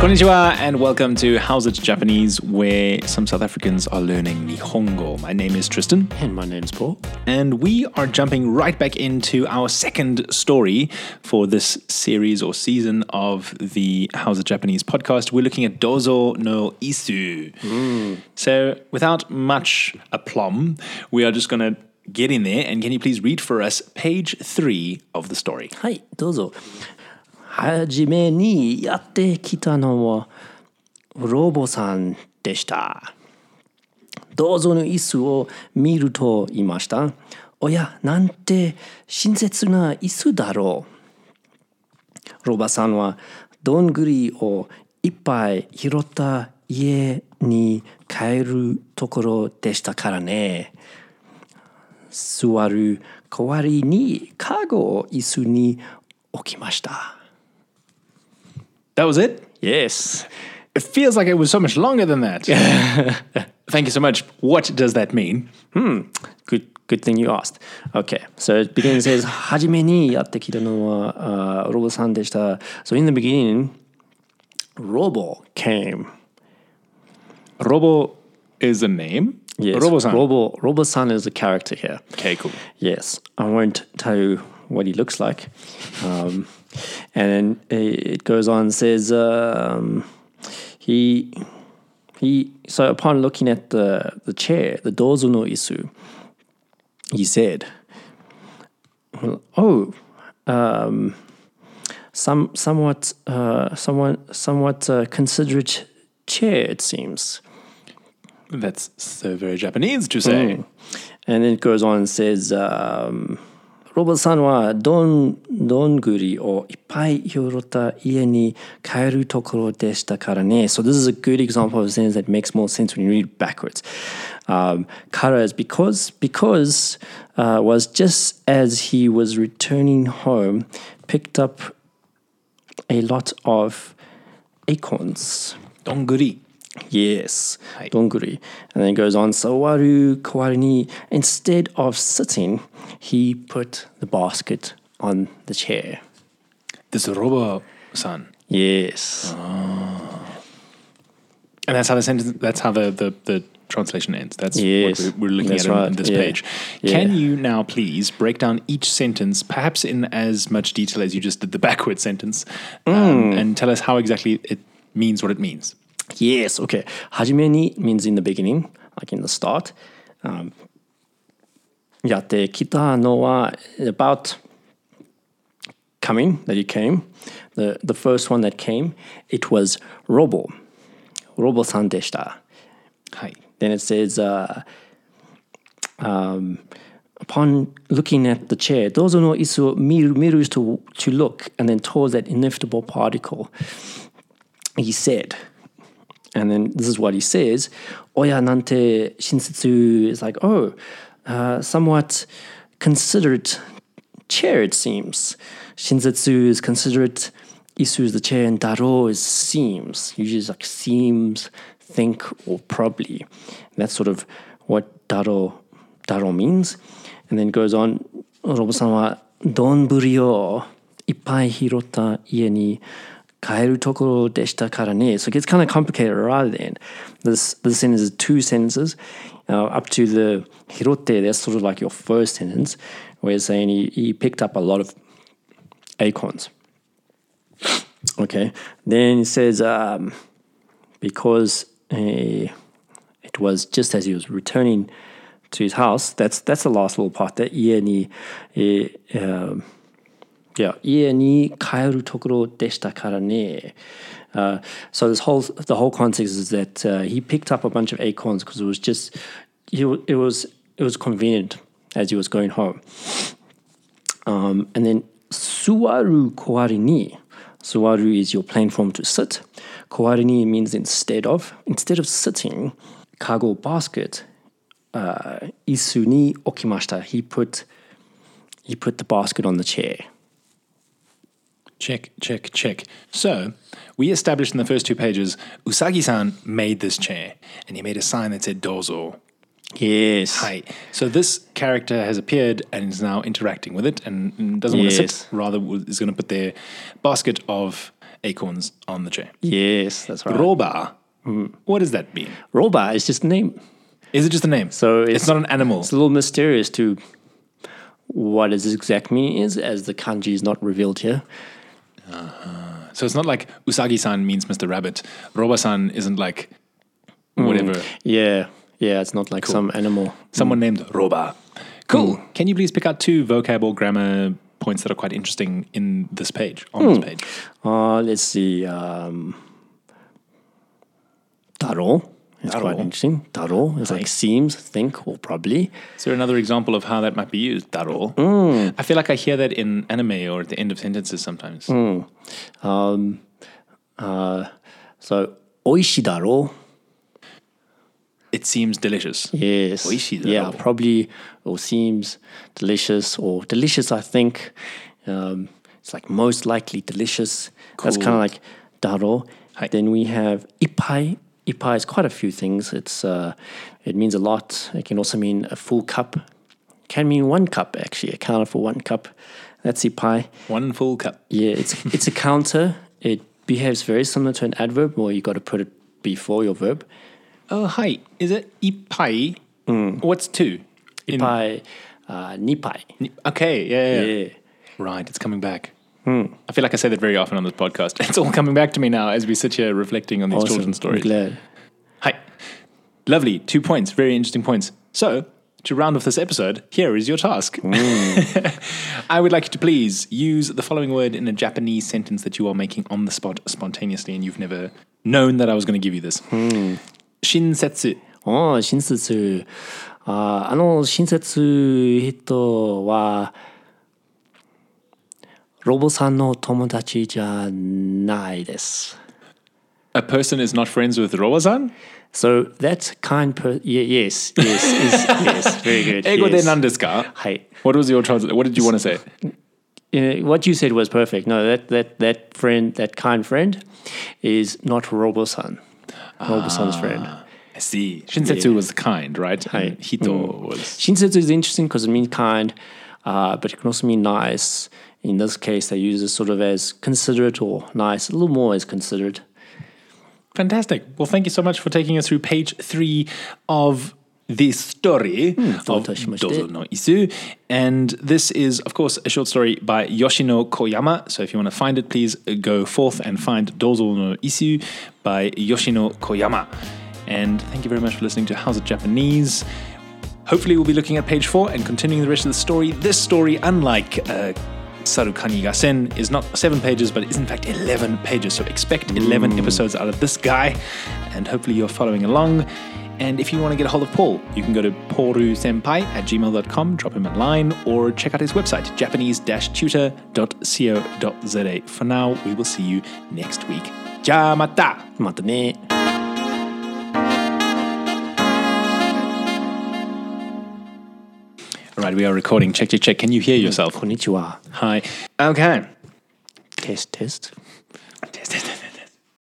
[0.00, 5.20] Konnichiwa and welcome to How's It Japanese, where some South Africans are learning Nihongo.
[5.20, 6.98] My name is Tristan, And my name's Paul.
[7.26, 10.88] and we are jumping right back into our second story
[11.22, 15.32] for this series or season of the How's It Japanese podcast.
[15.32, 17.54] We're looking at Dozo no Isu.
[17.58, 18.14] Hmm.
[18.34, 20.78] So, without much aplomb,
[21.10, 21.76] we are just going to
[22.10, 22.64] get in there.
[22.66, 25.68] And can you please read for us page three of the story?
[25.76, 26.02] はい、
[27.60, 27.80] どうぞ。
[27.80, 30.28] はじめにやってきたのは
[31.14, 33.14] ロボさんでした。
[34.34, 37.12] どうぞの椅子を見ると言いました。
[37.60, 42.48] おや、なんて親切な椅子だろう。
[42.48, 43.18] ロバさんは
[43.62, 44.68] どんぐりを
[45.02, 50.72] いっぱい拾った家に帰るところでしたからね。
[52.08, 55.78] 座る代わりにカゴを椅子に
[56.32, 57.19] 置きました。
[58.94, 59.42] That was it?
[59.60, 60.26] Yes.
[60.74, 62.44] It feels like it was so much longer than that.
[63.70, 64.22] Thank you so much.
[64.40, 65.48] What does that mean?
[65.72, 66.02] Hmm.
[66.46, 67.58] Good good thing you asked.
[67.94, 68.24] Okay.
[68.36, 70.10] So it begins as Hajime ni
[70.60, 72.60] no uh, Robo san deshita.
[72.84, 73.74] So in the beginning,
[74.76, 76.10] Robo came.
[77.60, 78.16] Robo
[78.60, 79.40] is a name?
[79.58, 79.82] Yes.
[79.82, 80.14] Robo-san.
[80.14, 82.00] Robo Robo-san is a character here.
[82.12, 82.52] Okay, cool.
[82.78, 83.20] Yes.
[83.36, 84.38] I won't tell you
[84.68, 85.48] what he looks like.
[86.02, 86.46] Um,
[87.14, 90.04] and then it goes on and says um,
[90.78, 91.32] he
[92.18, 92.52] he.
[92.68, 95.90] So upon looking at the the chair, the dozo no isu,
[97.12, 97.66] he said,
[99.56, 99.94] "Oh,
[100.46, 101.14] um,
[102.12, 105.86] some somewhat uh, somewhat somewhat uh, considerate
[106.26, 107.42] chair, it seems."
[108.50, 110.56] That's so very Japanese to say.
[110.56, 110.64] Mm.
[111.26, 113.38] And then it goes on and says, um,
[113.95, 120.65] ロボさんはどんどんぐりをいっぱい拾った家に帰るところでしたからね。
[120.65, 123.37] So this is a good example of a sentence that makes more sense when you read
[123.37, 123.81] backwards.
[124.47, 126.99] Um, Kara is because, because
[127.37, 130.65] uh, was just as he was returning home,
[131.07, 131.61] picked up
[132.89, 133.95] a lot of
[134.67, 135.55] acorns.
[135.85, 136.39] Donguri.
[136.88, 137.58] Yes,
[137.90, 138.38] donguri.
[138.74, 140.86] And then it goes on, sawaru kawari ni.
[141.10, 142.60] Instead of sitting,
[142.98, 146.00] he put the basket on the chair.
[146.92, 148.28] This is Robo-san.
[148.48, 149.32] Yes.
[151.66, 154.36] And that's how the sentence, that's how the, the, the translation ends.
[154.36, 156.18] That's Yes, what we're, we're looking that's at right, this yeah.
[156.18, 156.44] page.
[156.82, 156.90] Yeah.
[156.92, 161.20] Can you now please break down each sentence, perhaps in as much detail as you
[161.20, 162.44] just did the backward sentence,
[162.86, 162.92] Mm.
[162.94, 164.58] um, and tell us how exactly it
[164.94, 165.74] means what it means?
[166.18, 166.84] Yes, okay.
[167.12, 169.72] Hajime ni means in the beginning, like in the start.
[170.22, 170.52] Um,
[172.04, 174.36] kita no wa about
[176.00, 177.02] coming, that you came.
[177.54, 178.94] The, the first one that came,
[179.28, 179.78] it was
[180.08, 180.48] robo.
[181.36, 182.34] Robo san deshita.
[183.14, 183.32] Hi.
[183.58, 184.62] Then it says, uh,
[185.98, 186.58] um,
[187.20, 191.68] upon looking at the chair, dozo no isu miru, miru is to, to look, and
[191.68, 193.50] then towards that inevitable particle,
[194.76, 195.36] he said,
[196.34, 197.70] and then this is what he says
[198.16, 200.74] Oya nante shinsetsu is like, oh,
[201.26, 202.26] uh, somewhat
[202.80, 203.50] considered
[204.28, 205.36] chair, it seems.
[205.76, 207.30] Shinsetsu is considerate,
[207.78, 210.12] Isu is the chair, and Daro is seems.
[210.16, 213.24] Usually it's like seems, think, or probably.
[213.48, 214.26] And that's sort of
[214.66, 215.54] what Daro,
[216.08, 216.76] Daro means.
[217.28, 218.04] And then goes on,
[218.44, 219.14] Robo-san wa
[219.44, 220.64] donguri o
[221.06, 222.80] ippai hirota ie ni
[223.42, 225.18] kaeru tokoro deshita kara.
[225.18, 226.76] So it gets kind of complicated rather than.
[227.22, 228.96] This, this sentence is two sentences.
[229.48, 232.76] Uh, up to the hirote, that's sort of like your first sentence,
[233.20, 234.94] where it's saying he, he picked up a lot of
[235.98, 236.50] acorns.
[238.18, 238.52] Okay.
[238.86, 240.12] Then it says, um,
[241.00, 242.46] because uh,
[243.22, 244.88] it was just as he was returning
[245.50, 247.36] to his house, that's that's the last little part.
[247.36, 248.08] That ie ni,
[248.54, 249.64] eh, um,
[250.56, 253.20] yeah, ie ni kaeru tokoro deshita kara.
[254.34, 254.60] Uh,
[254.92, 258.00] so this whole the whole context is that uh, he picked up a bunch of
[258.00, 259.16] acorns because it was just
[259.70, 261.58] he, it was it was convenient
[261.96, 262.80] as he was going home.
[264.26, 267.18] Um, and then suwaru kowari ni.
[267.62, 269.42] Suwaru is your plain form to sit.
[269.90, 271.52] Kowari ni means instead of.
[271.66, 272.72] Instead of sitting,
[273.18, 274.24] kago basket,
[274.94, 277.02] uh, okimashita.
[277.02, 277.64] He put
[278.62, 279.96] he put the basket on the chair.
[281.80, 282.84] Check, check, check.
[283.10, 283.54] So,
[283.96, 287.34] we established in the first two pages, Usagi san made this chair,
[287.66, 289.18] and he made a sign that said Dozo.
[289.76, 290.36] Yes.
[290.36, 290.62] Hi.
[290.92, 295.08] So, this character has appeared and is now interacting with it and doesn't want to
[295.08, 296.52] sit, rather, is going to put their
[297.02, 297.92] basket of
[298.24, 299.30] acorns on the chair.
[299.40, 300.38] Yes, that's right.
[300.38, 300.94] Roba.
[301.24, 301.54] Mm.
[301.64, 302.30] What does that mean?
[302.52, 303.58] Roba is just a name.
[304.12, 304.70] Is it just a name?
[304.70, 305.80] So it's, it's- not an animal.
[305.80, 306.98] It's a little mysterious to
[308.08, 311.22] what its exact meaning is, as the kanji is not revealed here.
[312.12, 312.92] Uh-huh.
[312.92, 314.68] So it's not like Usagi-san means Mr.
[314.68, 315.02] Rabbit.
[315.34, 316.50] Roba-san isn't like
[317.36, 317.46] hmm.
[317.46, 317.80] whatever.
[318.02, 318.46] Yeah,
[318.78, 320.14] yeah, it's not like some animal.
[320.32, 320.60] Someone hmm.
[320.60, 321.34] named Roba.
[321.86, 322.16] Cool.
[322.16, 322.32] Hmm.
[322.34, 326.08] Can you please pick out two vocab or grammar points that are quite interesting in
[326.12, 327.24] this page, on this page?
[327.64, 328.66] Uh, let's see.
[328.66, 329.34] Um,
[331.58, 332.08] daro.
[332.42, 333.26] It's quite interesting.
[333.32, 335.70] Daro is like seems, think, or probably.
[335.96, 337.70] Is there another example of how that might be used?
[337.70, 338.14] Daro.
[338.78, 341.68] I feel like I hear that in anime or at the end of sentences sometimes.
[342.62, 343.20] Um,
[343.98, 344.48] uh,
[344.98, 346.52] so, oishi daro.
[348.32, 349.28] It seems delicious.
[349.32, 349.84] Yes.
[349.86, 351.10] Oishi Yeah, probably,
[351.44, 352.18] or seems
[352.54, 354.52] delicious, or delicious, I think.
[355.06, 355.48] Um,
[355.80, 357.50] it's like most likely delicious.
[357.82, 358.40] That's kind of like
[358.80, 359.26] daro.
[359.56, 359.66] Hi.
[359.66, 361.18] Then we have ipai.
[361.46, 362.72] Ipai is quite a few things.
[362.72, 363.32] It's uh,
[363.84, 364.70] It means a lot.
[364.74, 366.16] It can also mean a full cup.
[366.88, 369.08] Can mean one cup, actually, accounted for one cup.
[369.62, 370.26] That's ipai.
[370.48, 371.20] One full cup.
[371.28, 372.76] Yeah, it's it's a counter.
[373.00, 375.68] It behaves very similar to an adverb, where you got to put it
[376.02, 376.84] before your verb.
[377.50, 377.98] Oh, hi.
[378.18, 379.36] Is it ipai?
[380.02, 380.60] What's two?
[381.08, 381.62] Ipai,
[382.08, 382.82] uh, nipai.
[383.00, 384.02] Ni- Okay, yeah, yeah.
[384.24, 384.28] Yeah.
[384.78, 385.70] Right, it's coming back.
[386.10, 386.34] Mm.
[386.48, 388.00] I feel like I say that very often on this podcast.
[388.08, 390.48] It's all coming back to me now as we sit here reflecting on these awesome.
[390.48, 391.02] children's stories.
[391.02, 391.38] I'm glad.
[392.00, 392.18] Hi.
[393.06, 393.38] Lovely.
[393.38, 393.92] Two points.
[393.92, 394.72] Very interesting points.
[394.92, 395.26] So,
[395.64, 397.58] to round off this episode, here is your task.
[397.58, 399.04] Mm.
[399.10, 402.38] I would like you to please use the following word in a Japanese sentence that
[402.38, 404.70] you are making on the spot spontaneously and you've never
[405.04, 406.20] known that I was going to give you this.
[406.30, 406.78] Mm.
[407.22, 408.00] Shinsetsu.
[408.26, 409.46] Oh, shinsetsu.
[410.06, 413.34] Ah, uh, あの、親切、えっと、は、
[415.62, 418.98] ロボさんの友達じゃないです。
[419.92, 421.72] A person is not friends with Robo-san.
[422.12, 426.06] So that kind per yes, yes, yes, yes, very good.
[426.08, 427.46] 英語で何ですかはい。
[427.62, 428.36] What was your translation?
[428.36, 428.98] What did you want to say?
[429.92, 431.26] Uh, what you said was perfect.
[431.26, 433.62] No, that, that, that friend, that kind friend,
[434.22, 435.58] is not Robo-san.
[436.20, 437.06] Ah, Robo-san's friend.
[437.54, 438.04] I see.
[438.06, 438.50] Shinsetsu yeah.
[438.50, 439.44] was kind, right?
[439.52, 440.40] And Hito mm.
[440.48, 440.58] was.
[440.58, 442.54] Shinsetsu is interesting because it means kind,
[443.04, 444.70] uh, but it can also mean nice.
[445.02, 448.54] In this case, they use it sort of as considerate or nice, a little more
[448.54, 449.22] as considerate.
[450.34, 450.84] Fantastic.
[450.98, 453.08] Well, thank you so much for taking us through page three
[453.48, 453.94] of
[454.28, 457.12] the story hmm, of Dozo no Isu.
[457.48, 461.10] And this is, of course, a short story by Yoshino Koyama.
[461.10, 464.62] So if you want to find it, please go forth and find Dozo no Isu
[465.02, 466.46] by Yoshino Koyama.
[467.08, 469.44] And thank you very much for listening to How's It Japanese.
[470.26, 472.70] Hopefully, we'll be looking at page four and continuing the rest of the story.
[472.70, 474.32] This story, unlike uh,
[474.90, 478.34] Sarukani Gassen, is not seven pages, but is in fact 11 pages.
[478.34, 479.38] So expect 11 mm.
[479.38, 480.56] episodes out of this guy.
[481.14, 482.46] And hopefully, you're following along.
[482.98, 485.82] And if you want to get a hold of Paul, you can go to poorusenpai
[485.82, 491.60] at gmail.com, drop him a line, or check out his website, japanese-tutor.co.za.
[491.66, 493.72] For now, we will see you next week.
[494.04, 494.84] Ja mata!
[494.98, 495.22] また
[501.90, 502.52] right, we are recording.
[502.52, 502.98] Check, check, check.
[502.98, 503.74] Can you hear yourself?
[503.74, 504.36] Konnichiwa.
[504.52, 504.82] Hi.
[505.18, 505.66] Okay.
[506.56, 507.32] Test, test.